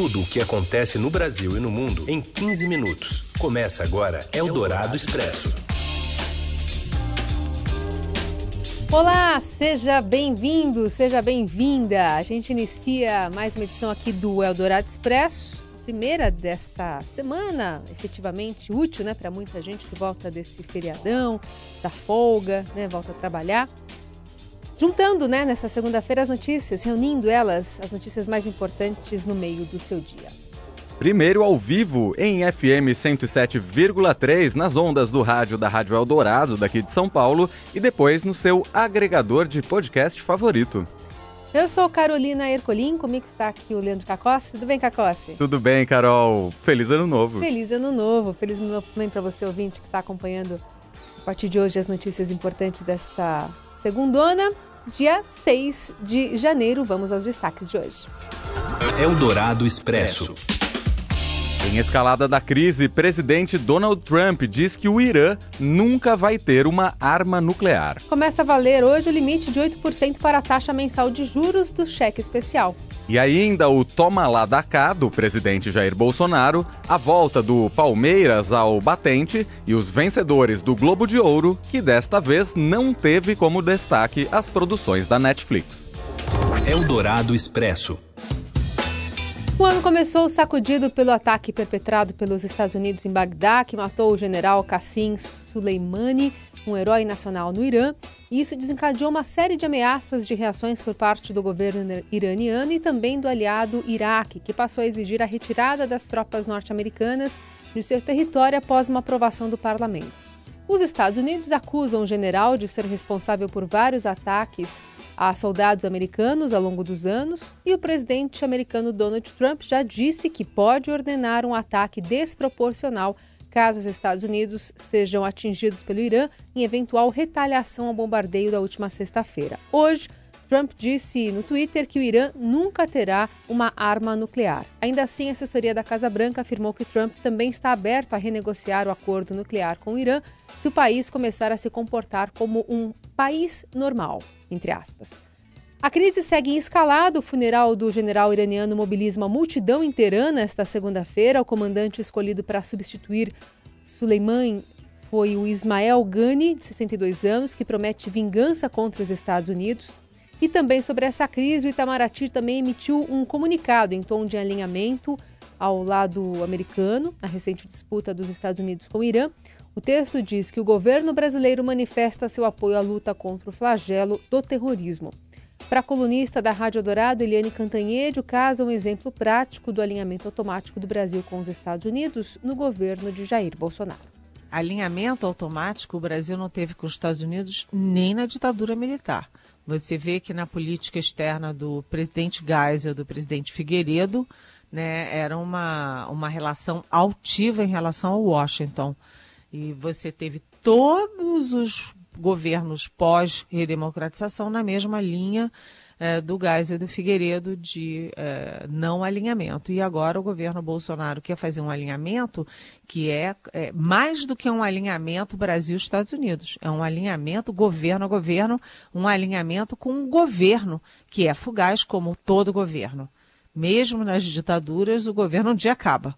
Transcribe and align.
Tudo 0.00 0.22
o 0.22 0.26
que 0.26 0.40
acontece 0.40 0.98
no 0.98 1.10
Brasil 1.10 1.58
e 1.58 1.60
no 1.60 1.70
mundo 1.70 2.08
em 2.08 2.22
15 2.22 2.66
minutos. 2.66 3.24
Começa 3.38 3.84
agora 3.84 4.26
Eldorado 4.32 4.96
Expresso. 4.96 5.54
Olá, 8.90 9.38
seja 9.40 10.00
bem-vindo, 10.00 10.88
seja 10.88 11.20
bem-vinda. 11.20 12.14
A 12.14 12.22
gente 12.22 12.48
inicia 12.48 13.28
mais 13.34 13.54
uma 13.54 13.64
edição 13.64 13.90
aqui 13.90 14.10
do 14.10 14.42
Eldorado 14.42 14.88
Expresso, 14.88 15.58
primeira 15.84 16.30
desta 16.30 17.02
semana, 17.14 17.82
efetivamente 17.90 18.72
útil, 18.72 19.04
né, 19.04 19.12
para 19.12 19.30
muita 19.30 19.60
gente 19.60 19.84
que 19.84 19.94
volta 19.94 20.30
desse 20.30 20.62
feriadão, 20.62 21.38
da 21.82 21.90
folga, 21.90 22.64
né, 22.74 22.88
volta 22.88 23.10
a 23.10 23.14
trabalhar 23.14 23.68
juntando 24.80 25.28
né, 25.28 25.44
nessa 25.44 25.68
segunda-feira 25.68 26.22
as 26.22 26.30
notícias, 26.30 26.82
reunindo 26.82 27.28
elas, 27.28 27.78
as 27.84 27.90
notícias 27.90 28.26
mais 28.26 28.46
importantes 28.46 29.26
no 29.26 29.34
meio 29.34 29.66
do 29.66 29.78
seu 29.78 30.00
dia. 30.00 30.28
Primeiro 30.98 31.42
ao 31.42 31.58
vivo 31.58 32.14
em 32.16 32.50
FM 32.50 32.88
107,3 32.94 34.54
nas 34.54 34.76
ondas 34.76 35.10
do 35.10 35.20
rádio 35.20 35.58
da 35.58 35.68
Rádio 35.68 35.94
Eldorado 35.94 36.56
daqui 36.56 36.80
de 36.80 36.90
São 36.90 37.10
Paulo 37.10 37.48
e 37.74 37.80
depois 37.80 38.24
no 38.24 38.32
seu 38.32 38.66
agregador 38.72 39.46
de 39.46 39.60
podcast 39.60 40.22
favorito. 40.22 40.88
Eu 41.52 41.68
sou 41.68 41.86
Carolina 41.90 42.48
Ercolim, 42.48 42.96
comigo 42.96 43.26
está 43.26 43.48
aqui 43.48 43.74
o 43.74 43.80
Leandro 43.80 44.06
Cacossi. 44.06 44.52
Tudo 44.52 44.64
bem, 44.64 44.78
Cacossi? 44.78 45.34
Tudo 45.36 45.60
bem, 45.60 45.84
Carol. 45.84 46.54
Feliz 46.62 46.90
ano 46.90 47.06
novo. 47.06 47.38
Feliz 47.40 47.70
ano 47.70 47.92
novo. 47.92 48.32
Feliz 48.32 48.58
ano 48.58 48.68
novo 48.68 48.86
também 48.94 49.10
para 49.10 49.20
você, 49.20 49.44
ouvinte, 49.44 49.78
que 49.78 49.86
está 49.86 49.98
acompanhando 49.98 50.58
a 51.18 51.20
partir 51.22 51.50
de 51.50 51.60
hoje 51.60 51.78
as 51.78 51.86
notícias 51.86 52.30
importantes 52.30 52.80
desta 52.80 53.46
segundona 53.82 54.50
dia 54.86 55.22
6 55.44 55.92
de 56.00 56.36
janeiro. 56.36 56.84
Vamos 56.84 57.12
aos 57.12 57.24
destaques 57.24 57.70
de 57.70 57.78
hoje. 57.78 58.06
Eldorado 58.98 59.66
Expresso. 59.66 60.34
Em 61.66 61.76
escalada 61.76 62.26
da 62.26 62.40
crise, 62.40 62.88
presidente 62.88 63.58
Donald 63.58 64.00
Trump 64.02 64.42
diz 64.44 64.76
que 64.76 64.88
o 64.88 64.98
Irã 64.98 65.36
nunca 65.58 66.16
vai 66.16 66.38
ter 66.38 66.66
uma 66.66 66.94
arma 66.98 67.38
nuclear. 67.38 67.98
Começa 68.08 68.40
a 68.40 68.44
valer 68.44 68.82
hoje 68.82 69.10
o 69.10 69.12
limite 69.12 69.50
de 69.50 69.60
8% 69.60 70.18
para 70.18 70.38
a 70.38 70.42
taxa 70.42 70.72
mensal 70.72 71.10
de 71.10 71.24
juros 71.26 71.70
do 71.70 71.86
cheque 71.86 72.20
especial. 72.20 72.74
E 73.06 73.18
ainda 73.18 73.68
o 73.68 73.84
toma 73.84 74.26
lá 74.26 74.46
da 74.46 74.62
cá 74.62 74.94
do 74.94 75.10
presidente 75.10 75.70
Jair 75.70 75.94
Bolsonaro, 75.94 76.66
a 76.88 76.96
volta 76.96 77.42
do 77.42 77.70
Palmeiras 77.76 78.52
ao 78.52 78.80
batente 78.80 79.46
e 79.66 79.74
os 79.74 79.90
vencedores 79.90 80.62
do 80.62 80.74
Globo 80.74 81.06
de 81.06 81.18
Ouro, 81.18 81.58
que 81.70 81.82
desta 81.82 82.20
vez 82.20 82.54
não 82.54 82.94
teve 82.94 83.36
como 83.36 83.60
destaque 83.60 84.26
as 84.32 84.48
produções 84.48 85.06
da 85.06 85.18
Netflix. 85.18 85.90
Eldorado 86.66 87.34
Expresso. 87.34 87.98
O 89.60 89.64
ano 89.66 89.82
começou 89.82 90.26
sacudido 90.30 90.88
pelo 90.88 91.10
ataque 91.10 91.52
perpetrado 91.52 92.14
pelos 92.14 92.44
Estados 92.44 92.74
Unidos 92.74 93.04
em 93.04 93.10
Bagdá, 93.10 93.62
que 93.62 93.76
matou 93.76 94.10
o 94.10 94.16
general 94.16 94.64
Qassim 94.64 95.18
Soleimani, 95.18 96.32
um 96.66 96.78
herói 96.78 97.04
nacional 97.04 97.52
no 97.52 97.62
Irã, 97.62 97.94
e 98.30 98.40
isso 98.40 98.56
desencadeou 98.56 99.10
uma 99.10 99.22
série 99.22 99.58
de 99.58 99.66
ameaças 99.66 100.26
de 100.26 100.34
reações 100.34 100.80
por 100.80 100.94
parte 100.94 101.34
do 101.34 101.42
governo 101.42 102.02
iraniano 102.10 102.72
e 102.72 102.80
também 102.80 103.20
do 103.20 103.28
aliado 103.28 103.84
Iraque, 103.86 104.40
que 104.40 104.54
passou 104.54 104.80
a 104.80 104.86
exigir 104.86 105.22
a 105.22 105.26
retirada 105.26 105.86
das 105.86 106.08
tropas 106.08 106.46
norte-americanas 106.46 107.38
de 107.74 107.82
seu 107.82 108.00
território 108.00 108.56
após 108.56 108.88
uma 108.88 109.00
aprovação 109.00 109.50
do 109.50 109.58
parlamento. 109.58 110.10
Os 110.66 110.80
Estados 110.80 111.18
Unidos 111.18 111.52
acusam 111.52 112.00
o 112.00 112.06
general 112.06 112.56
de 112.56 112.66
ser 112.66 112.86
responsável 112.86 113.46
por 113.46 113.66
vários 113.66 114.06
ataques 114.06 114.80
a 115.20 115.34
soldados 115.34 115.84
americanos 115.84 116.54
ao 116.54 116.62
longo 116.62 116.82
dos 116.82 117.04
anos, 117.04 117.42
e 117.66 117.74
o 117.74 117.78
presidente 117.78 118.42
americano 118.42 118.90
Donald 118.90 119.30
Trump 119.32 119.60
já 119.60 119.82
disse 119.82 120.30
que 120.30 120.46
pode 120.46 120.90
ordenar 120.90 121.44
um 121.44 121.54
ataque 121.54 122.00
desproporcional 122.00 123.14
caso 123.50 123.80
os 123.80 123.84
Estados 123.84 124.24
Unidos 124.24 124.72
sejam 124.76 125.22
atingidos 125.22 125.82
pelo 125.82 125.98
Irã 125.98 126.30
em 126.56 126.62
eventual 126.62 127.10
retaliação 127.10 127.88
ao 127.88 127.92
bombardeio 127.92 128.50
da 128.50 128.60
última 128.60 128.88
sexta-feira. 128.88 129.58
Hoje, 129.70 130.08
Trump 130.50 130.72
disse 130.76 131.30
no 131.30 131.44
Twitter 131.44 131.86
que 131.86 132.00
o 132.00 132.02
Irã 132.02 132.32
nunca 132.34 132.84
terá 132.84 133.28
uma 133.48 133.72
arma 133.76 134.16
nuclear. 134.16 134.66
Ainda 134.80 135.04
assim, 135.04 135.28
a 135.28 135.32
assessoria 135.32 135.72
da 135.72 135.84
Casa 135.84 136.10
Branca 136.10 136.40
afirmou 136.40 136.74
que 136.74 136.84
Trump 136.84 137.14
também 137.22 137.50
está 137.50 137.70
aberto 137.70 138.14
a 138.14 138.16
renegociar 138.16 138.88
o 138.88 138.90
acordo 138.90 139.32
nuclear 139.32 139.78
com 139.78 139.92
o 139.94 139.98
Irã 139.98 140.20
se 140.60 140.66
o 140.66 140.72
país 140.72 141.08
começar 141.08 141.52
a 141.52 141.56
se 141.56 141.70
comportar 141.70 142.32
como 142.32 142.66
um 142.68 142.92
país 143.14 143.64
normal, 143.72 144.18
entre 144.50 144.72
aspas. 144.72 145.16
A 145.80 145.88
crise 145.88 146.20
segue 146.20 146.50
em 146.50 146.56
escalada. 146.56 147.20
O 147.20 147.22
funeral 147.22 147.76
do 147.76 147.88
general 147.92 148.32
iraniano 148.32 148.74
mobiliza 148.74 149.20
uma 149.20 149.28
multidão 149.28 149.84
em 149.84 149.92
Teherã 149.92 150.32
nesta 150.32 150.64
segunda-feira. 150.64 151.40
O 151.40 151.44
comandante 151.44 152.00
escolhido 152.00 152.42
para 152.42 152.64
substituir 152.64 153.32
Suleiman 153.84 154.60
foi 155.08 155.36
o 155.36 155.46
Ismael 155.46 156.02
Ghani, 156.02 156.56
de 156.56 156.64
62 156.64 157.24
anos, 157.24 157.54
que 157.54 157.64
promete 157.64 158.10
vingança 158.10 158.68
contra 158.68 159.00
os 159.00 159.10
Estados 159.10 159.48
Unidos. 159.48 159.96
E 160.40 160.48
também 160.48 160.80
sobre 160.80 161.04
essa 161.04 161.28
crise, 161.28 161.66
o 161.66 161.70
Itamaraty 161.70 162.30
também 162.30 162.58
emitiu 162.58 163.06
um 163.10 163.24
comunicado 163.24 163.94
em 163.94 164.02
tom 164.02 164.24
de 164.24 164.36
alinhamento 164.36 165.18
ao 165.58 165.82
lado 165.82 166.42
americano, 166.42 167.14
na 167.20 167.28
recente 167.28 167.68
disputa 167.68 168.14
dos 168.14 168.30
Estados 168.30 168.58
Unidos 168.58 168.88
com 168.88 168.98
o 168.98 169.04
Irã. 169.04 169.30
O 169.74 169.80
texto 169.80 170.22
diz 170.22 170.50
que 170.50 170.58
o 170.58 170.64
governo 170.64 171.12
brasileiro 171.12 171.62
manifesta 171.62 172.28
seu 172.28 172.46
apoio 172.46 172.76
à 172.76 172.80
luta 172.80 173.14
contra 173.14 173.50
o 173.50 173.52
flagelo 173.52 174.18
do 174.30 174.40
terrorismo. 174.40 175.12
Para 175.68 175.80
a 175.80 175.82
colunista 175.82 176.40
da 176.40 176.50
Rádio 176.50 176.82
Dourado, 176.82 177.22
Eliane 177.22 177.50
Cantanhede, 177.50 178.18
o 178.18 178.22
caso 178.22 178.62
é 178.62 178.66
um 178.66 178.70
exemplo 178.70 179.12
prático 179.12 179.70
do 179.70 179.82
alinhamento 179.82 180.26
automático 180.26 180.80
do 180.80 180.86
Brasil 180.86 181.22
com 181.28 181.38
os 181.38 181.48
Estados 181.48 181.84
Unidos 181.84 182.38
no 182.42 182.56
governo 182.56 183.12
de 183.12 183.26
Jair 183.26 183.56
Bolsonaro. 183.56 184.00
Alinhamento 184.50 185.26
automático 185.26 185.98
o 185.98 186.00
Brasil 186.00 186.36
não 186.36 186.48
teve 186.48 186.74
com 186.74 186.86
os 186.86 186.92
Estados 186.92 187.20
Unidos 187.20 187.68
nem 187.72 188.14
na 188.14 188.26
ditadura 188.26 188.74
militar. 188.74 189.30
Você 189.78 189.96
vê 189.96 190.18
que 190.18 190.34
na 190.34 190.48
política 190.48 190.98
externa 190.98 191.54
do 191.54 191.84
presidente 191.88 192.44
Geisel, 192.44 192.92
do 192.92 193.06
presidente 193.06 193.52
Figueiredo, 193.52 194.28
né, 194.70 195.16
era 195.16 195.38
uma, 195.38 196.08
uma 196.08 196.28
relação 196.28 196.84
altiva 196.90 197.62
em 197.62 197.68
relação 197.68 198.12
ao 198.14 198.22
Washington. 198.22 198.96
E 199.52 199.72
você 199.72 200.10
teve 200.10 200.42
todos 200.60 201.52
os 201.52 201.94
governos 202.18 202.88
pós-redemocratização 202.88 204.50
na 204.50 204.64
mesma 204.64 205.00
linha 205.00 205.52
é, 206.00 206.18
do 206.18 206.38
Geisel 206.40 206.76
e 206.76 206.78
do 206.78 206.88
Figueiredo 206.88 207.54
de 207.54 208.10
é, 208.16 208.66
não 208.70 209.04
alinhamento. 209.04 209.70
E 209.70 209.82
agora 209.82 210.18
o 210.18 210.22
governo 210.22 210.62
Bolsonaro 210.62 211.20
quer 211.20 211.36
fazer 211.36 211.60
um 211.60 211.68
alinhamento 211.68 212.46
que 212.88 213.10
é, 213.10 213.36
é 213.52 213.70
mais 213.70 214.24
do 214.24 214.34
que 214.34 214.50
um 214.50 214.62
alinhamento 214.62 215.36
Brasil-Estados 215.36 216.14
Unidos. 216.14 216.56
É 216.62 216.70
um 216.70 216.82
alinhamento 216.82 217.52
governo 217.52 218.06
a 218.06 218.08
governo, 218.08 218.58
um 218.94 219.06
alinhamento 219.06 219.76
com 219.76 219.92
um 219.92 220.08
governo 220.08 220.80
que 221.10 221.28
é 221.28 221.34
fugaz, 221.34 221.84
como 221.84 222.16
todo 222.16 222.50
governo. 222.50 223.06
Mesmo 223.54 224.02
nas 224.02 224.24
ditaduras, 224.24 225.06
o 225.06 225.12
governo 225.12 225.50
um 225.50 225.54
dia 225.54 225.72
acaba. 225.72 226.16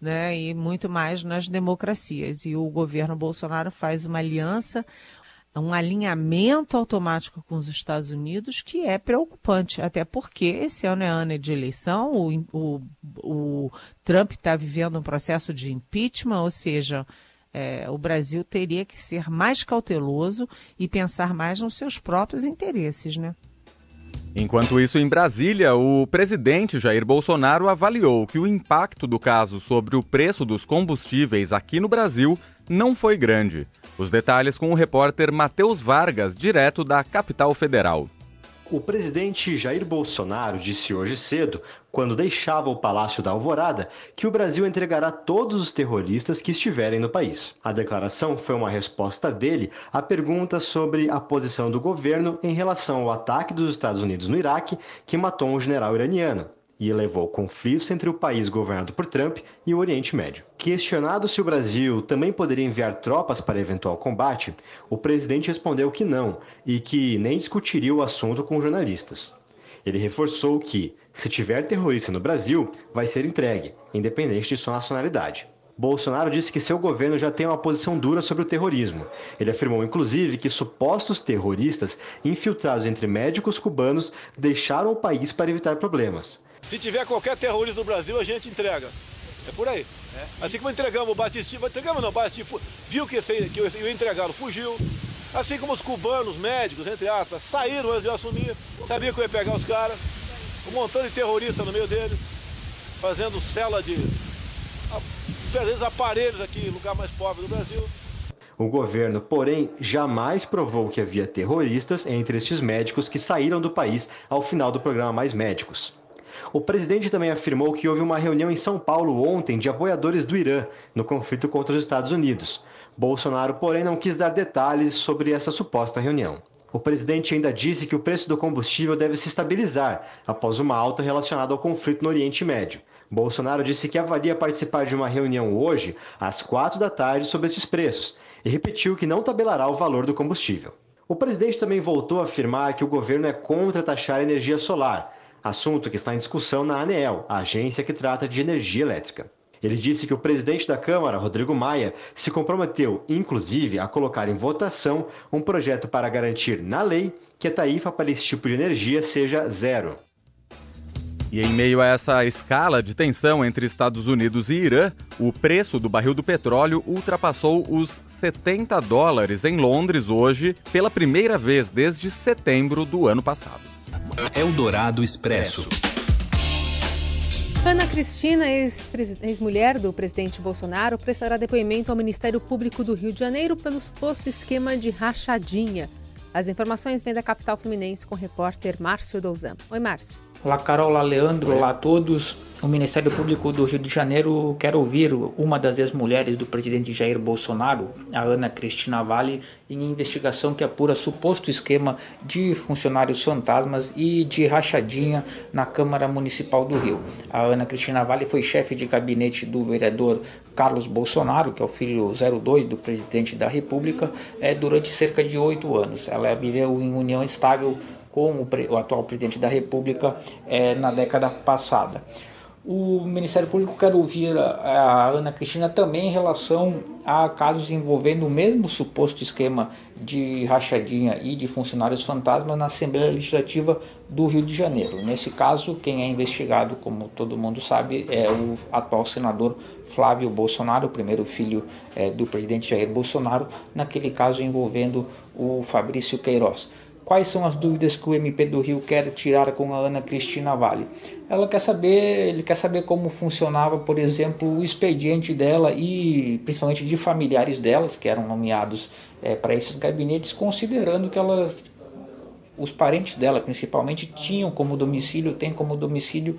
Né, 0.00 0.40
e 0.40 0.54
muito 0.54 0.88
mais 0.88 1.24
nas 1.24 1.48
democracias. 1.48 2.46
E 2.46 2.54
o 2.54 2.64
governo 2.70 3.16
Bolsonaro 3.16 3.72
faz 3.72 4.06
uma 4.06 4.20
aliança, 4.20 4.86
um 5.56 5.72
alinhamento 5.72 6.76
automático 6.76 7.42
com 7.48 7.56
os 7.56 7.68
Estados 7.68 8.10
Unidos 8.10 8.62
que 8.62 8.86
é 8.86 8.98
preocupante, 8.98 9.82
até 9.82 10.04
porque 10.04 10.46
esse 10.46 10.86
ano 10.86 11.02
é 11.02 11.08
ano 11.08 11.38
de 11.38 11.52
eleição, 11.52 12.12
o, 12.12 12.44
o, 12.52 12.80
o 13.22 13.72
Trump 14.04 14.32
está 14.32 14.54
vivendo 14.56 14.98
um 14.98 15.02
processo 15.02 15.52
de 15.52 15.72
impeachment, 15.72 16.42
ou 16.42 16.50
seja, 16.50 17.06
é, 17.52 17.88
o 17.90 17.98
Brasil 17.98 18.44
teria 18.44 18.84
que 18.84 19.00
ser 19.00 19.30
mais 19.30 19.64
cauteloso 19.64 20.48
e 20.78 20.86
pensar 20.86 21.34
mais 21.34 21.60
nos 21.60 21.76
seus 21.76 21.98
próprios 21.98 22.44
interesses, 22.44 23.16
né? 23.16 23.34
Enquanto 24.34 24.78
isso, 24.78 24.98
em 24.98 25.08
Brasília, 25.08 25.74
o 25.74 26.06
presidente 26.06 26.78
Jair 26.78 27.04
Bolsonaro 27.04 27.68
avaliou 27.68 28.26
que 28.26 28.38
o 28.38 28.46
impacto 28.46 29.06
do 29.06 29.18
caso 29.18 29.58
sobre 29.58 29.96
o 29.96 30.02
preço 30.02 30.44
dos 30.44 30.64
combustíveis 30.64 31.52
aqui 31.52 31.80
no 31.80 31.88
Brasil 31.88 32.38
não 32.68 32.94
foi 32.94 33.16
grande. 33.16 33.66
Os 33.98 34.12
detalhes 34.12 34.56
com 34.56 34.70
o 34.70 34.74
repórter 34.74 35.32
Matheus 35.32 35.82
Vargas, 35.82 36.36
direto 36.36 36.84
da 36.84 37.02
capital 37.02 37.52
federal. 37.52 38.08
O 38.70 38.80
presidente 38.80 39.56
Jair 39.58 39.84
Bolsonaro 39.84 40.56
disse 40.58 40.94
hoje 40.94 41.16
cedo, 41.16 41.60
quando 41.90 42.14
deixava 42.14 42.70
o 42.70 42.76
Palácio 42.76 43.22
da 43.22 43.32
Alvorada, 43.32 43.88
que 44.14 44.26
o 44.26 44.30
Brasil 44.30 44.64
entregará 44.64 45.10
todos 45.10 45.60
os 45.60 45.72
terroristas 45.72 46.40
que 46.40 46.52
estiverem 46.52 47.00
no 47.00 47.08
país. 47.08 47.56
A 47.64 47.72
declaração 47.72 48.36
foi 48.36 48.54
uma 48.54 48.70
resposta 48.70 49.32
dele 49.32 49.72
à 49.92 50.00
pergunta 50.00 50.60
sobre 50.60 51.10
a 51.10 51.18
posição 51.18 51.68
do 51.68 51.80
governo 51.80 52.38
em 52.40 52.52
relação 52.52 53.00
ao 53.00 53.10
ataque 53.10 53.52
dos 53.52 53.70
Estados 53.72 54.00
Unidos 54.00 54.28
no 54.28 54.36
Iraque, 54.36 54.78
que 55.06 55.16
matou 55.16 55.48
um 55.48 55.58
general 55.58 55.94
iraniano 55.96 56.46
e 56.78 56.88
elevou 56.88 57.26
conflitos 57.28 57.90
entre 57.90 58.08
o 58.08 58.14
país 58.14 58.48
governado 58.48 58.92
por 58.92 59.06
Trump 59.06 59.38
e 59.66 59.74
o 59.74 59.78
Oriente 59.78 60.14
Médio. 60.14 60.44
Questionado 60.56 61.26
se 61.26 61.40
o 61.40 61.44
Brasil 61.44 62.02
também 62.02 62.32
poderia 62.32 62.64
enviar 62.64 63.00
tropas 63.00 63.40
para 63.40 63.58
eventual 63.58 63.96
combate, 63.96 64.54
o 64.88 64.96
presidente 64.96 65.48
respondeu 65.48 65.90
que 65.90 66.04
não 66.04 66.38
e 66.64 66.78
que 66.78 67.18
nem 67.18 67.38
discutiria 67.38 67.94
o 67.94 68.02
assunto 68.02 68.44
com 68.44 68.60
jornalistas. 68.60 69.34
Ele 69.84 69.98
reforçou 69.98 70.58
que, 70.58 70.94
se 71.14 71.28
tiver 71.28 71.66
terrorista 71.66 72.12
no 72.12 72.20
Brasil, 72.20 72.70
vai 72.92 73.06
ser 73.06 73.24
entregue, 73.24 73.74
independente 73.92 74.48
de 74.48 74.56
sua 74.56 74.74
nacionalidade. 74.74 75.48
Bolsonaro 75.78 76.28
disse 76.28 76.52
que 76.52 76.58
seu 76.58 76.76
governo 76.76 77.16
já 77.16 77.30
tem 77.30 77.46
uma 77.46 77.56
posição 77.56 77.96
dura 77.96 78.20
sobre 78.20 78.42
o 78.42 78.46
terrorismo. 78.46 79.06
Ele 79.38 79.52
afirmou, 79.52 79.84
inclusive, 79.84 80.36
que 80.36 80.50
supostos 80.50 81.20
terroristas 81.20 82.00
infiltrados 82.24 82.84
entre 82.84 83.06
médicos 83.06 83.60
cubanos 83.60 84.12
deixaram 84.36 84.90
o 84.90 84.96
país 84.96 85.30
para 85.30 85.50
evitar 85.50 85.76
problemas. 85.76 86.40
Se 86.68 86.78
tiver 86.78 87.06
qualquer 87.06 87.36
terrorista 87.36 87.80
no 87.80 87.84
Brasil, 87.84 88.18
a 88.18 88.24
gente 88.24 88.48
entrega. 88.48 88.88
É 89.46 89.52
por 89.52 89.68
aí. 89.68 89.86
É. 90.14 90.44
Assim 90.44 90.58
como 90.58 90.70
entregamos 90.70 91.08
o 91.08 91.14
Batistinho, 91.14 91.66
entregamos 91.66 92.02
não, 92.02 92.08
o 92.08 92.12
Batistinho 92.12 92.60
viu 92.88 93.06
que, 93.06 93.16
esse, 93.16 93.48
que 93.48 93.60
o 93.60 93.88
entregado 93.88 94.32
fugiu. 94.32 94.76
Assim 95.34 95.58
como 95.58 95.72
os 95.72 95.82
cubanos, 95.82 96.36
médicos, 96.36 96.86
entre 96.86 97.08
aspas, 97.08 97.42
saíram 97.42 97.90
antes 97.90 98.02
de 98.02 98.08
eu 98.08 98.14
assumir, 98.14 98.56
sabia 98.86 99.12
que 99.12 99.20
eu 99.20 99.24
ia 99.24 99.28
pegar 99.28 99.54
os 99.54 99.64
caras, 99.64 99.98
um 100.66 100.70
montão 100.70 101.02
de 101.02 101.10
terrorista 101.10 101.62
no 101.64 101.72
meio 101.72 101.86
deles, 101.86 102.18
fazendo 103.00 103.38
cela 103.40 103.82
de 103.82 103.94
vezes 105.50 105.82
aparelhos 105.82 106.40
aqui, 106.40 106.70
lugar 106.70 106.94
mais 106.94 107.10
pobre 107.12 107.42
do 107.42 107.48
Brasil. 107.48 107.82
O 108.56 108.68
governo, 108.68 109.20
porém, 109.20 109.70
jamais 109.78 110.44
provou 110.44 110.88
que 110.88 111.00
havia 111.00 111.26
terroristas 111.26 112.06
entre 112.06 112.38
estes 112.38 112.60
médicos 112.60 113.08
que 113.08 113.18
saíram 113.18 113.60
do 113.60 113.70
país 113.70 114.10
ao 114.28 114.42
final 114.42 114.72
do 114.72 114.80
programa 114.80 115.12
Mais 115.12 115.32
Médicos. 115.32 115.94
O 116.52 116.60
presidente 116.60 117.10
também 117.10 117.30
afirmou 117.30 117.72
que 117.72 117.88
houve 117.88 118.00
uma 118.00 118.18
reunião 118.18 118.50
em 118.50 118.56
São 118.56 118.78
Paulo 118.78 119.26
ontem 119.28 119.58
de 119.58 119.68
apoiadores 119.68 120.24
do 120.24 120.36
Irã 120.36 120.66
no 120.94 121.04
conflito 121.04 121.48
contra 121.48 121.74
os 121.74 121.82
Estados 121.82 122.12
Unidos. 122.12 122.64
Bolsonaro, 122.96 123.54
porém, 123.54 123.84
não 123.84 123.96
quis 123.96 124.16
dar 124.16 124.30
detalhes 124.30 124.94
sobre 124.94 125.32
essa 125.32 125.50
suposta 125.50 126.00
reunião. 126.00 126.42
O 126.72 126.78
presidente 126.78 127.34
ainda 127.34 127.52
disse 127.52 127.86
que 127.86 127.96
o 127.96 128.00
preço 128.00 128.28
do 128.28 128.36
combustível 128.36 128.94
deve 128.94 129.16
se 129.16 129.28
estabilizar 129.28 130.06
após 130.26 130.58
uma 130.58 130.76
alta 130.76 131.02
relacionada 131.02 131.54
ao 131.54 131.58
conflito 131.58 132.02
no 132.02 132.08
Oriente 132.08 132.44
Médio. 132.44 132.80
Bolsonaro 133.10 133.64
disse 133.64 133.88
que 133.88 133.98
avalia 133.98 134.34
participar 134.34 134.84
de 134.84 134.94
uma 134.94 135.08
reunião 135.08 135.56
hoje, 135.56 135.96
às 136.20 136.42
quatro 136.42 136.78
da 136.78 136.90
tarde, 136.90 137.26
sobre 137.26 137.46
esses 137.46 137.64
preços 137.64 138.16
e 138.44 138.50
repetiu 138.50 138.96
que 138.96 139.06
não 139.06 139.22
tabelará 139.22 139.66
o 139.68 139.76
valor 139.76 140.04
do 140.04 140.12
combustível. 140.14 140.74
O 141.08 141.16
presidente 141.16 141.58
também 141.58 141.80
voltou 141.80 142.20
a 142.20 142.24
afirmar 142.24 142.74
que 142.74 142.84
o 142.84 142.88
governo 142.88 143.26
é 143.26 143.32
contra 143.32 143.82
taxar 143.82 144.20
energia 144.20 144.58
solar, 144.58 145.16
assunto 145.48 145.90
que 145.90 145.96
está 145.96 146.14
em 146.14 146.18
discussão 146.18 146.64
na 146.64 146.80
ANEEL, 146.80 147.24
a 147.28 147.38
agência 147.38 147.82
que 147.82 147.92
trata 147.92 148.28
de 148.28 148.40
energia 148.40 148.82
elétrica. 148.82 149.30
Ele 149.62 149.76
disse 149.76 150.06
que 150.06 150.14
o 150.14 150.18
presidente 150.18 150.66
da 150.66 150.76
Câmara, 150.76 151.18
Rodrigo 151.18 151.54
Maia, 151.54 151.92
se 152.14 152.30
comprometeu, 152.30 153.04
inclusive, 153.08 153.78
a 153.78 153.88
colocar 153.88 154.28
em 154.28 154.36
votação 154.36 155.08
um 155.32 155.40
projeto 155.40 155.88
para 155.88 156.08
garantir 156.08 156.62
na 156.62 156.82
lei 156.82 157.12
que 157.38 157.48
a 157.48 157.52
tarifa 157.52 157.90
para 157.90 158.10
esse 158.10 158.22
tipo 158.22 158.48
de 158.48 158.54
energia 158.54 159.02
seja 159.02 159.48
zero. 159.48 159.96
E 161.30 161.42
em 161.42 161.52
meio 161.52 161.80
a 161.80 161.86
essa 161.86 162.24
escala 162.24 162.82
de 162.82 162.94
tensão 162.94 163.44
entre 163.44 163.66
Estados 163.66 164.06
Unidos 164.06 164.48
e 164.48 164.54
Irã, 164.54 164.92
o 165.18 165.30
preço 165.30 165.78
do 165.78 165.88
barril 165.88 166.14
do 166.14 166.22
petróleo 166.22 166.82
ultrapassou 166.86 167.66
os 167.68 168.00
70 168.06 168.80
dólares 168.80 169.44
em 169.44 169.58
Londres 169.58 170.08
hoje, 170.08 170.56
pela 170.72 170.90
primeira 170.90 171.36
vez 171.36 171.68
desde 171.68 172.10
setembro 172.10 172.86
do 172.86 173.06
ano 173.06 173.22
passado. 173.22 173.77
Eldorado 174.34 175.02
Expresso. 175.02 175.68
Ana 177.64 177.86
Cristina, 177.86 178.46
ex-mulher 178.48 179.78
do 179.78 179.92
presidente 179.92 180.40
Bolsonaro, 180.40 180.96
prestará 180.96 181.36
depoimento 181.36 181.90
ao 181.90 181.96
Ministério 181.96 182.40
Público 182.40 182.84
do 182.84 182.94
Rio 182.94 183.12
de 183.12 183.18
Janeiro 183.18 183.56
pelo 183.56 183.80
suposto 183.80 184.28
esquema 184.28 184.76
de 184.76 184.90
rachadinha. 184.90 185.88
As 186.32 186.48
informações 186.48 187.02
vêm 187.02 187.14
da 187.14 187.22
capital 187.22 187.56
fluminense 187.56 188.06
com 188.06 188.14
o 188.14 188.18
repórter 188.18 188.76
Márcio 188.80 189.20
Douzan. 189.20 189.56
Oi, 189.70 189.80
Márcio. 189.80 190.27
Olá, 190.44 190.56
Carol, 190.56 190.90
olá, 190.90 191.02
Leandro, 191.02 191.52
olá 191.52 191.70
a 191.70 191.74
todos. 191.74 192.36
O 192.62 192.68
Ministério 192.68 193.10
Público 193.10 193.50
do 193.50 193.64
Rio 193.64 193.78
de 193.78 193.88
Janeiro 193.88 194.56
quer 194.58 194.76
ouvir 194.76 195.12
uma 195.36 195.58
das 195.58 195.78
ex-mulheres 195.78 196.36
do 196.36 196.46
presidente 196.46 196.92
Jair 196.92 197.18
Bolsonaro, 197.18 197.90
a 198.12 198.22
Ana 198.22 198.48
Cristina 198.48 199.02
Vale, 199.02 199.40
em 199.68 199.82
investigação 199.82 200.54
que 200.54 200.62
apura 200.62 200.94
suposto 200.94 201.50
esquema 201.50 201.96
de 202.22 202.54
funcionários 202.54 203.22
fantasmas 203.22 203.92
e 203.96 204.22
de 204.24 204.46
rachadinha 204.46 205.24
na 205.52 205.66
Câmara 205.66 206.06
Municipal 206.06 206.64
do 206.64 206.78
Rio. 206.78 207.00
A 207.30 207.42
Ana 207.42 207.66
Cristina 207.66 208.04
Vale 208.04 208.24
foi 208.24 208.42
chefe 208.42 208.76
de 208.76 208.86
gabinete 208.86 209.44
do 209.44 209.64
vereador 209.64 210.20
Carlos 210.54 210.88
Bolsonaro, 210.88 211.52
que 211.52 211.62
é 211.62 211.64
o 211.64 211.68
filho 211.68 212.12
02 212.12 212.64
do 212.64 212.76
presidente 212.76 213.36
da 213.36 213.46
República, 213.46 214.10
é, 214.40 214.54
durante 214.54 214.88
cerca 214.88 215.22
de 215.22 215.38
oito 215.38 215.76
anos. 215.76 216.08
Ela 216.08 216.34
viveu 216.34 216.80
em 216.80 216.92
união 216.92 217.22
estável 217.22 217.78
com 218.18 218.44
o, 218.70 218.76
atual 218.76 219.04
presidente 219.04 219.38
da 219.38 219.46
República 219.46 220.16
é, 220.48 220.74
na 220.74 220.90
década 220.90 221.30
passada. 221.30 222.02
O 222.64 223.04
Ministério 223.04 223.48
Público 223.48 223.78
quer 223.78 223.94
ouvir 223.94 224.36
a, 224.36 224.50
a 224.50 225.08
Ana 225.10 225.32
Cristina 225.32 225.68
também 225.68 226.08
em 226.08 226.10
relação 226.10 226.82
a 227.06 227.28
casos 227.28 227.70
envolvendo 227.70 228.26
o 228.26 228.30
mesmo 228.30 228.68
suposto 228.68 229.22
esquema 229.22 229.70
de 229.96 230.44
rachadinha 230.44 231.18
e 231.22 231.34
de 231.36 231.46
funcionários 231.48 232.02
fantasma 232.02 232.56
na 232.56 232.66
Assembleia 232.66 233.12
Legislativa 233.12 233.80
do 234.08 234.26
Rio 234.26 234.42
de 234.42 234.54
Janeiro. 234.54 235.02
Nesse 235.02 235.30
caso, 235.30 235.76
quem 235.76 236.02
é 236.02 236.08
investigado, 236.08 236.76
como 236.76 237.08
todo 237.08 237.38
mundo 237.38 237.60
sabe, 237.60 238.04
é 238.10 238.30
o 238.30 238.58
atual 238.70 239.06
senador 239.06 239.56
Flávio 239.94 240.28
Bolsonaro, 240.28 240.88
o 240.88 240.90
primeiro 240.90 241.24
filho 241.24 241.64
é, 241.96 242.10
do 242.10 242.26
presidente 242.26 242.68
Jair 242.68 242.88
Bolsonaro, 242.88 243.46
naquele 243.74 244.10
caso 244.10 244.42
envolvendo 244.42 245.06
o 245.34 245.62
Fabrício 245.62 246.18
Queiroz. 246.18 246.68
Quais 247.08 247.28
são 247.28 247.46
as 247.46 247.54
dúvidas 247.54 247.96
que 247.96 248.06
o 248.06 248.14
MP 248.14 248.44
do 248.44 248.60
Rio 248.60 248.82
quer 248.82 249.10
tirar 249.12 249.52
com 249.52 249.72
a 249.72 249.78
Ana 249.78 250.02
Cristina 250.02 250.54
Vale? 250.54 250.86
Ela 251.26 251.48
quer 251.48 251.58
saber, 251.58 252.28
ele 252.28 252.42
quer 252.42 252.54
saber 252.54 252.82
como 252.82 253.08
funcionava, 253.08 253.78
por 253.78 253.98
exemplo, 253.98 254.58
o 254.58 254.62
expediente 254.62 255.32
dela 255.32 255.72
e 255.72 256.38
principalmente 256.44 256.84
de 256.84 256.98
familiares 256.98 257.56
delas 257.56 257.96
que 257.96 258.10
eram 258.10 258.28
nomeados 258.28 258.90
é, 259.22 259.34
para 259.34 259.54
esses 259.54 259.74
gabinetes, 259.76 260.34
considerando 260.34 261.08
que 261.08 261.18
ela, 261.18 261.50
os 262.58 262.70
parentes 262.70 263.14
dela, 263.14 263.40
principalmente, 263.40 264.04
tinham 264.04 264.50
como 264.50 264.76
domicílio, 264.76 265.32
tem 265.32 265.50
como 265.50 265.78
domicílio 265.78 266.38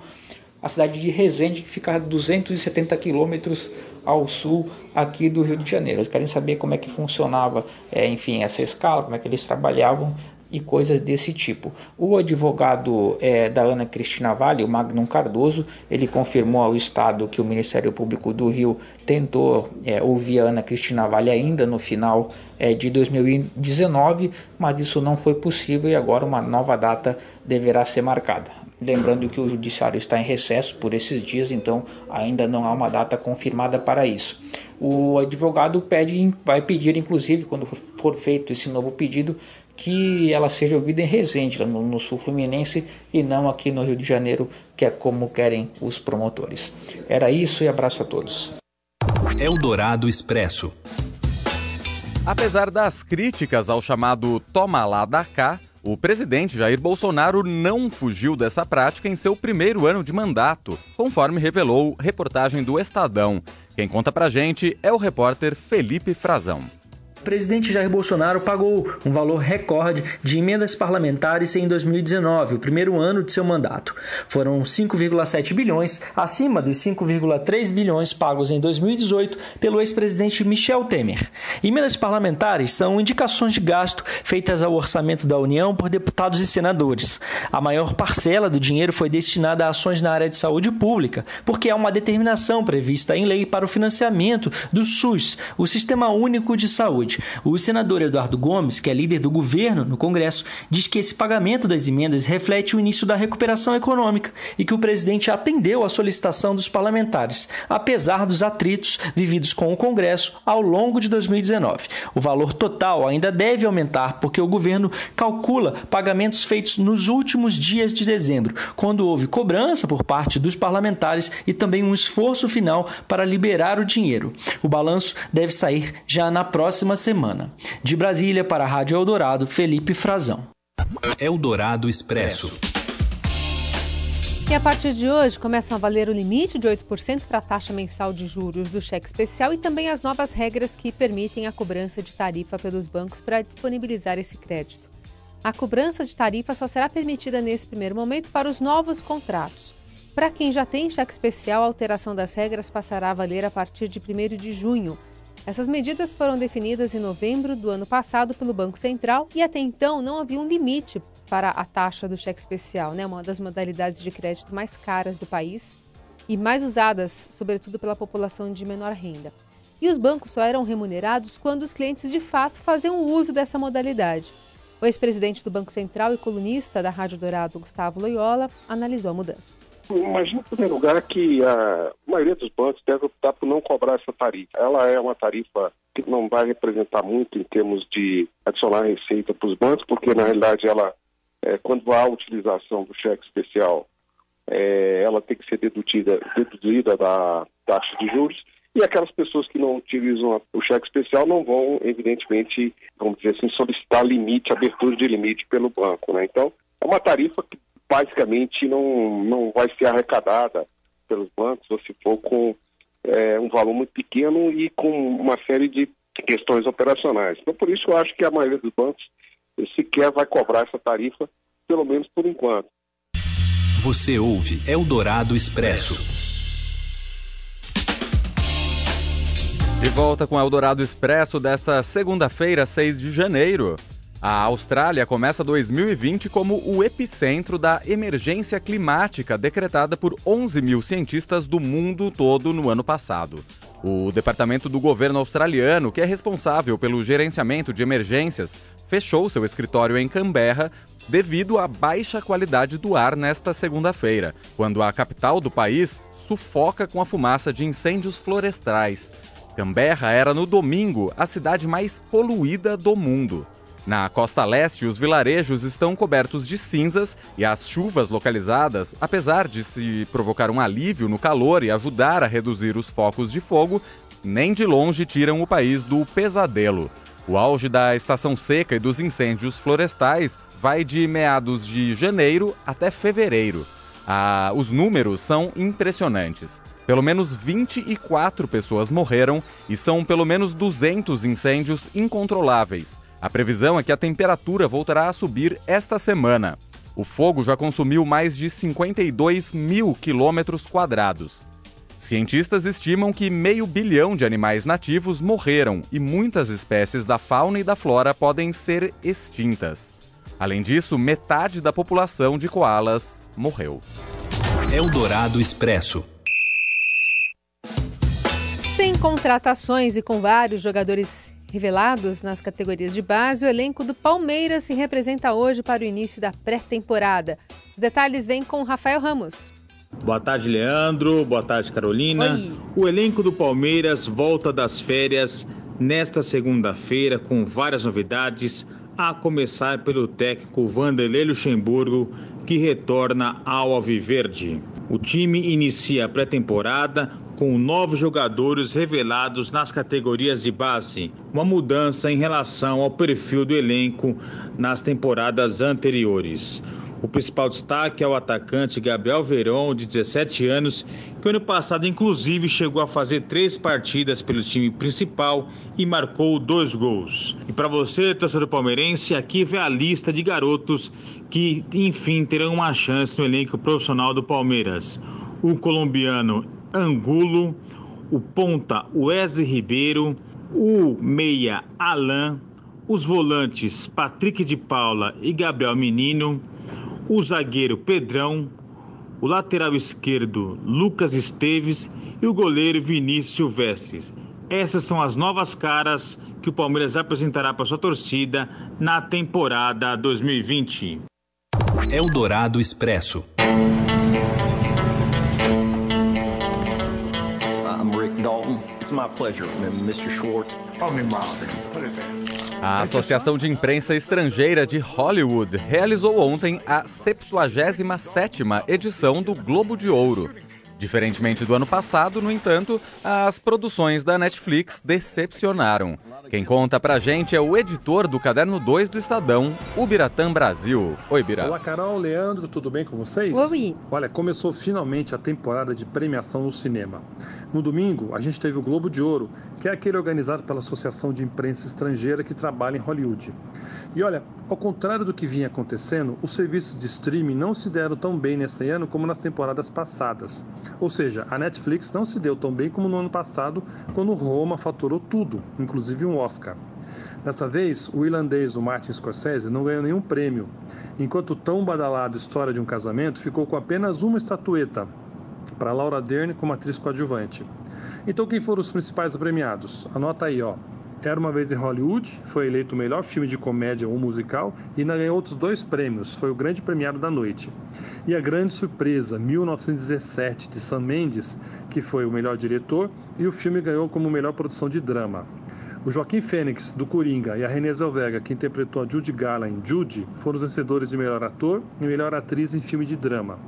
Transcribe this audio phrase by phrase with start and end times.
[0.62, 3.68] a cidade de Resende, que fica a 270 quilômetros
[4.04, 5.98] ao sul aqui do Rio de Janeiro.
[5.98, 9.44] Eles querem saber como é que funcionava, é, enfim, essa escala, como é que eles
[9.44, 10.14] trabalhavam
[10.50, 11.72] e coisas desse tipo.
[11.96, 17.40] O advogado é, da Ana Cristina Vale, o Magnum Cardoso, ele confirmou ao Estado que
[17.40, 22.32] o Ministério Público do Rio tentou é, ouvir a Ana Cristina Vale ainda no final
[22.58, 28.02] é, de 2019, mas isso não foi possível e agora uma nova data deverá ser
[28.02, 28.69] marcada.
[28.80, 32.88] Lembrando que o judiciário está em recesso por esses dias, então ainda não há uma
[32.88, 34.40] data confirmada para isso.
[34.80, 39.36] O advogado pede, vai pedir, inclusive, quando for feito esse novo pedido,
[39.76, 43.96] que ela seja ouvida em Resende, no, no, sul fluminense, e não aqui no Rio
[43.96, 46.72] de Janeiro, que é como querem os promotores.
[47.08, 48.50] Era isso e abraço a todos.
[49.38, 50.72] Eldorado Expresso.
[52.24, 58.36] Apesar das críticas ao chamado Toma lá da cá, o presidente Jair Bolsonaro não fugiu
[58.36, 63.42] dessa prática em seu primeiro ano de mandato, conforme revelou reportagem do Estadão.
[63.74, 66.79] Quem conta pra gente é o repórter Felipe Frazão.
[67.20, 72.98] O presidente Jair Bolsonaro pagou um valor recorde de emendas parlamentares em 2019, o primeiro
[72.98, 73.94] ano de seu mandato.
[74.26, 81.30] Foram 5,7 bilhões, acima dos 5,3 bilhões pagos em 2018 pelo ex-presidente Michel Temer.
[81.62, 87.20] Emendas parlamentares são indicações de gasto feitas ao orçamento da União por deputados e senadores.
[87.52, 91.68] A maior parcela do dinheiro foi destinada a ações na área de saúde pública, porque
[91.68, 96.66] há uma determinação prevista em lei para o financiamento do SUS, o Sistema Único de
[96.66, 97.09] Saúde.
[97.44, 101.66] O senador Eduardo Gomes, que é líder do governo no Congresso, diz que esse pagamento
[101.66, 106.54] das emendas reflete o início da recuperação econômica e que o presidente atendeu à solicitação
[106.54, 111.88] dos parlamentares, apesar dos atritos vividos com o Congresso ao longo de 2019.
[112.14, 117.92] O valor total ainda deve aumentar porque o governo calcula pagamentos feitos nos últimos dias
[117.92, 123.24] de dezembro, quando houve cobrança por parte dos parlamentares e também um esforço final para
[123.24, 124.32] liberar o dinheiro.
[124.62, 127.52] O balanço deve sair já na próxima semana.
[127.82, 130.46] De Brasília para a Rádio Eldorado, Felipe Frazão.
[131.18, 132.48] Eldorado Expresso.
[134.50, 137.72] E a partir de hoje começam a valer o limite de 8% para a taxa
[137.72, 142.02] mensal de juros do cheque especial e também as novas regras que permitem a cobrança
[142.02, 144.90] de tarifa pelos bancos para disponibilizar esse crédito.
[145.42, 149.72] A cobrança de tarifa só será permitida nesse primeiro momento para os novos contratos.
[150.14, 153.86] Para quem já tem cheque especial, a alteração das regras passará a valer a partir
[153.86, 154.98] de 1 de junho.
[155.46, 160.02] Essas medidas foram definidas em novembro do ano passado pelo Banco Central e até então
[160.02, 163.06] não havia um limite para a taxa do cheque especial, né?
[163.06, 165.88] uma das modalidades de crédito mais caras do país
[166.28, 169.32] e mais usadas, sobretudo pela população de menor renda.
[169.80, 174.32] E os bancos só eram remunerados quando os clientes de fato faziam uso dessa modalidade.
[174.80, 179.69] O ex-presidente do Banco Central e colunista da Rádio Dourado, Gustavo Loyola, analisou a mudança.
[179.94, 184.12] Imagina, em primeiro lugar, que a maioria dos bancos deve optar por não cobrar essa
[184.12, 184.50] tarifa.
[184.56, 189.48] Ela é uma tarifa que não vai representar muito em termos de adicionar receita para
[189.48, 190.94] os bancos, porque na realidade ela
[191.42, 193.88] é, quando há utilização do cheque especial,
[194.46, 198.42] é, ela tem que ser deduzida, deduzida da taxa de juros,
[198.74, 203.48] e aquelas pessoas que não utilizam o cheque especial não vão, evidentemente, vamos dizer assim,
[203.50, 206.12] solicitar limite, abertura de limite pelo banco.
[206.12, 206.24] Né?
[206.24, 207.58] Então, é uma tarifa que
[207.90, 210.66] basicamente não, não vai ser arrecadada
[211.08, 212.54] pelos bancos, ou se for com
[213.02, 215.88] é, um valor muito pequeno e com uma série de
[216.26, 217.38] questões operacionais.
[217.40, 219.02] Então, por isso eu acho que a maioria dos bancos
[219.74, 221.28] sequer vai cobrar essa tarifa,
[221.66, 222.68] pelo menos por enquanto.
[223.82, 225.94] Você ouve Eldorado Expresso.
[229.82, 233.76] De volta com Eldorado Expresso desta segunda-feira, 6 de janeiro.
[234.22, 241.46] A Austrália começa 2020 como o epicentro da emergência climática decretada por 11 mil cientistas
[241.46, 243.42] do mundo todo no ano passado.
[243.82, 248.58] O departamento do governo australiano, que é responsável pelo gerenciamento de emergências,
[248.88, 250.70] fechou seu escritório em Canberra
[251.08, 257.00] devido à baixa qualidade do ar nesta segunda-feira, quando a capital do país sufoca com
[257.00, 259.14] a fumaça de incêndios florestais.
[259.56, 263.46] Canberra era no domingo a cidade mais poluída do mundo.
[263.90, 269.64] Na costa leste, os vilarejos estão cobertos de cinzas e as chuvas localizadas, apesar de
[269.64, 273.82] se provocar um alívio no calor e ajudar a reduzir os focos de fogo,
[274.22, 276.88] nem de longe tiram o país do pesadelo.
[277.26, 282.92] O auge da estação seca e dos incêndios florestais vai de meados de janeiro até
[282.92, 283.66] fevereiro.
[284.06, 286.62] Ah, os números são impressionantes.
[286.86, 292.99] Pelo menos 24 pessoas morreram e são pelo menos 200 incêndios incontroláveis.
[293.20, 296.58] A previsão é que a temperatura voltará a subir esta semana.
[296.96, 301.46] O fogo já consumiu mais de 52 mil quilômetros quadrados.
[301.98, 307.64] Cientistas estimam que meio bilhão de animais nativos morreram e muitas espécies da fauna e
[307.64, 309.92] da flora podem ser extintas.
[310.38, 313.82] Além disso, metade da população de koalas morreu.
[314.72, 316.02] Eldorado Expresso.
[318.74, 324.62] Sem contratações e com vários jogadores Revelados nas categorias de base, o elenco do Palmeiras
[324.62, 327.36] se representa hoje para o início da pré-temporada.
[327.72, 329.50] Os detalhes vêm com Rafael Ramos.
[330.04, 331.24] Boa tarde, Leandro.
[331.24, 332.34] Boa tarde, Carolina.
[332.34, 332.52] Oi.
[332.76, 335.44] O elenco do Palmeiras volta das férias
[335.80, 338.64] nesta segunda-feira com várias novidades,
[339.08, 342.12] a começar pelo técnico Vanderlei Luxemburgo,
[342.44, 344.60] que retorna ao Alviverde.
[344.90, 352.12] O time inicia a pré-temporada com novos jogadores revelados nas categorias de base, uma mudança
[352.12, 354.14] em relação ao perfil do elenco
[354.58, 356.62] nas temporadas anteriores.
[357.02, 360.84] O principal destaque é o atacante Gabriel Verón, de 17 anos,
[361.22, 366.74] que ano passado inclusive chegou a fazer três partidas pelo time principal e marcou dois
[366.74, 367.36] gols.
[367.48, 370.92] E para você, torcedor palmeirense, aqui vem a lista de garotos
[371.30, 375.00] que enfim terão uma chance no elenco profissional do Palmeiras.
[375.42, 377.56] O colombiano Angulo,
[378.10, 380.14] o ponta Wesley Ribeiro,
[380.52, 382.38] o meia Alain,
[382.86, 386.42] os volantes Patrick de Paula e Gabriel Menino,
[387.10, 388.48] o zagueiro Pedrão,
[389.20, 391.90] o lateral esquerdo Lucas Esteves
[392.22, 394.12] e o goleiro Vinícius Silvestres.
[394.48, 398.48] Essas são as novas caras que o Palmeiras apresentará para sua torcida
[398.78, 401.00] na temporada 2020.
[401.90, 403.24] Eldorado Expresso.
[407.66, 408.62] I'm Rick Dalton.
[408.80, 409.48] It's my pleasure,
[409.84, 410.08] Mr.
[410.08, 410.56] Schwartz.
[410.78, 411.48] Call me Marvin.
[411.72, 412.39] Put it there.
[412.62, 419.88] A Associação de Imprensa Estrangeira de Hollywood realizou ontem a 77ª edição do Globo de
[419.88, 420.28] Ouro.
[420.78, 425.98] Diferentemente do ano passado, no entanto, as produções da Netflix decepcionaram.
[426.30, 430.96] Quem conta pra gente é o editor do Caderno 2 do Estadão, o Biratã Brasil.
[431.10, 431.46] Oi, Bira.
[431.46, 433.36] Olá, Carol, Leandro, tudo bem com vocês?
[433.36, 433.74] Oi.
[433.90, 437.02] Olha, começou finalmente a temporada de premiação no cinema.
[437.52, 439.28] No domingo, a gente teve o Globo de Ouro,
[439.60, 443.32] que é aquele organizado pela Associação de Imprensa Estrangeira que trabalha em Hollywood.
[443.94, 447.94] E olha, ao contrário do que vinha acontecendo, os serviços de streaming não se deram
[447.94, 450.46] tão bem nesse ano como nas temporadas passadas.
[450.80, 453.62] Ou seja, a Netflix não se deu tão bem como no ano passado,
[453.94, 456.56] quando Roma faturou tudo, inclusive um Oscar.
[457.22, 460.48] Dessa vez, o irlandês do Martin Scorsese não ganhou nenhum prêmio,
[460.98, 464.88] enquanto o tão badalado História de um Casamento ficou com apenas uma estatueta,
[465.58, 467.44] para Laura Dern como atriz coadjuvante.
[468.06, 469.86] Então, quem foram os principais premiados?
[469.94, 470.54] Anota aí, ó.
[471.02, 474.82] Era uma vez em Hollywood, foi eleito o melhor filme de comédia ou musical e
[474.82, 477.50] ainda ganhou outros dois prêmios, foi o grande premiado da noite.
[478.06, 481.38] E a grande surpresa, 1917, de Sam Mendes,
[481.70, 485.26] que foi o melhor diretor, e o filme ganhou como melhor produção de drama.
[485.86, 489.66] O Joaquim Fênix, do Coringa, e a Renée Zellweger, que interpretou a Judy Garland em
[489.66, 493.38] Judy, foram os vencedores de melhor ator e melhor atriz em filme de drama.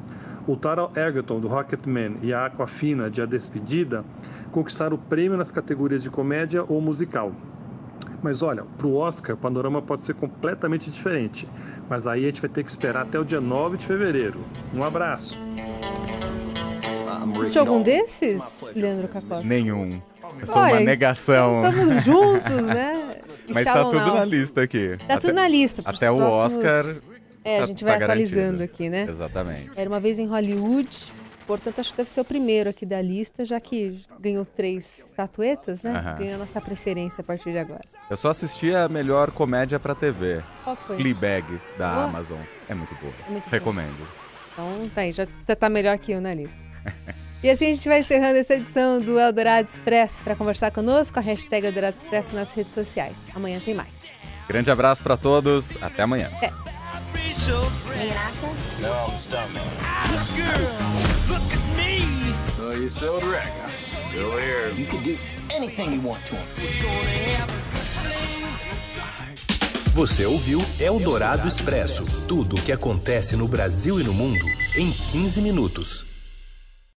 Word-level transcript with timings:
O 0.46 0.56
Taron 0.56 0.90
Egerton, 0.96 1.40
do 1.40 1.48
Rocketman, 1.48 2.16
e 2.22 2.32
a 2.32 2.46
Aquafina, 2.46 3.08
de 3.08 3.22
A 3.22 3.26
Despedida, 3.26 4.04
conquistaram 4.50 4.96
o 4.96 4.98
prêmio 4.98 5.36
nas 5.36 5.52
categorias 5.52 6.02
de 6.02 6.10
comédia 6.10 6.64
ou 6.68 6.80
musical. 6.80 7.32
Mas 8.22 8.42
olha, 8.42 8.64
para 8.78 8.86
o 8.86 8.94
Oscar, 8.96 9.34
o 9.34 9.38
panorama 9.38 9.82
pode 9.82 10.02
ser 10.02 10.14
completamente 10.14 10.90
diferente. 10.90 11.48
Mas 11.88 12.06
aí 12.06 12.24
a 12.24 12.26
gente 12.26 12.40
vai 12.40 12.50
ter 12.50 12.62
que 12.62 12.70
esperar 12.70 13.02
até 13.02 13.18
o 13.18 13.24
dia 13.24 13.40
9 13.40 13.78
de 13.78 13.86
fevereiro. 13.86 14.40
Um 14.74 14.84
abraço. 14.84 15.38
Assistiu 17.40 17.62
algum 17.62 17.82
desses, 17.82 18.64
Leandro 18.74 19.08
Cacosta? 19.08 19.44
Nenhum. 19.44 19.90
Eu 20.40 20.46
sou 20.46 20.62
uma 20.62 20.80
negação. 20.80 21.62
Estamos 21.64 22.04
juntos, 22.04 22.62
né? 22.64 23.16
Mas 23.52 23.64
tá 23.64 23.84
tudo 23.84 24.14
na 24.14 24.24
lista 24.24 24.62
aqui. 24.62 24.96
Tá 25.06 25.18
tudo 25.18 25.34
na 25.34 25.48
lista. 25.48 25.82
Até 25.84 26.10
o 26.10 26.16
próximos... 26.16 26.56
Oscar. 26.56 27.11
É, 27.44 27.60
a 27.60 27.66
gente 27.66 27.82
vai 27.84 27.98
tá 27.98 28.04
atualizando 28.04 28.58
garantido. 28.58 28.62
aqui, 28.64 28.88
né? 28.88 29.06
Exatamente. 29.08 29.70
Era 29.76 29.88
uma 29.90 29.98
vez 30.00 30.18
em 30.18 30.26
Hollywood, 30.26 31.12
portanto 31.46 31.80
acho 31.80 31.90
que 31.90 31.96
deve 31.96 32.10
ser 32.10 32.20
o 32.20 32.24
primeiro 32.24 32.70
aqui 32.70 32.86
da 32.86 33.00
lista, 33.02 33.44
já 33.44 33.58
que 33.60 34.00
ganhou 34.20 34.44
três 34.46 35.00
estatuetas, 35.06 35.82
né? 35.82 35.90
Aham. 35.90 36.18
Ganhou 36.18 36.34
a 36.34 36.38
nossa 36.38 36.60
preferência 36.60 37.20
a 37.20 37.24
partir 37.24 37.50
de 37.52 37.58
agora. 37.58 37.80
Eu 38.08 38.16
só 38.16 38.30
assisti 38.30 38.74
a 38.74 38.88
melhor 38.88 39.30
comédia 39.32 39.80
pra 39.80 39.94
TV. 39.94 40.42
Qual 40.64 40.76
foi? 40.76 40.96
Fleabag, 40.96 41.60
da 41.78 41.92
Boa? 41.94 42.04
Amazon. 42.04 42.40
É 42.68 42.74
muito 42.74 42.94
boa. 42.96 43.12
É 43.26 43.30
muito 43.30 43.44
boa. 43.44 43.50
Recomendo. 43.50 44.06
Então 44.52 44.88
tá 44.94 45.00
aí, 45.00 45.12
já, 45.12 45.26
já 45.48 45.56
tá 45.56 45.68
melhor 45.68 45.98
que 45.98 46.12
eu 46.12 46.20
na 46.20 46.32
lista. 46.34 46.60
E 47.42 47.50
assim 47.50 47.70
a 47.70 47.74
gente 47.74 47.88
vai 47.88 48.00
encerrando 48.00 48.36
essa 48.38 48.54
edição 48.54 49.00
do 49.00 49.18
Eldorado 49.18 49.66
Expresso. 49.68 50.22
Para 50.22 50.36
conversar 50.36 50.70
conosco, 50.70 51.18
a 51.18 51.22
hashtag 51.22 51.66
Eldorado 51.66 51.96
Expresso 51.96 52.36
nas 52.36 52.52
redes 52.52 52.70
sociais. 52.72 53.16
Amanhã 53.34 53.58
tem 53.58 53.74
mais. 53.74 53.88
Grande 54.46 54.70
abraço 54.70 55.02
pra 55.02 55.16
todos. 55.16 55.82
Até 55.82 56.02
amanhã. 56.02 56.30
É. 56.40 56.52
No, 58.80 58.92
I'm 58.92 59.16
stuntman. 59.16 59.64
Look 61.28 61.42
at 61.52 61.76
me. 61.76 62.34
So 62.56 62.70
you 62.72 62.88
still 62.88 63.20
wreck? 63.20 63.48
Still 63.78 64.38
here. 64.38 64.70
You 64.70 64.86
can 64.86 65.02
do 65.02 65.16
anything 65.50 65.92
you 65.92 66.00
want 66.00 66.24
to 66.26 66.36
him. 66.36 67.46
Você 69.94 70.24
ouviu 70.24 70.64
Eldorado 70.80 71.46
Expresso 71.46 72.04
tudo 72.26 72.56
o 72.56 72.62
que 72.62 72.72
acontece 72.72 73.36
no 73.36 73.46
Brasil 73.46 74.00
e 74.00 74.04
no 74.04 74.14
mundo 74.14 74.46
em 74.74 74.90
15 74.90 75.40
minutos. 75.42 76.11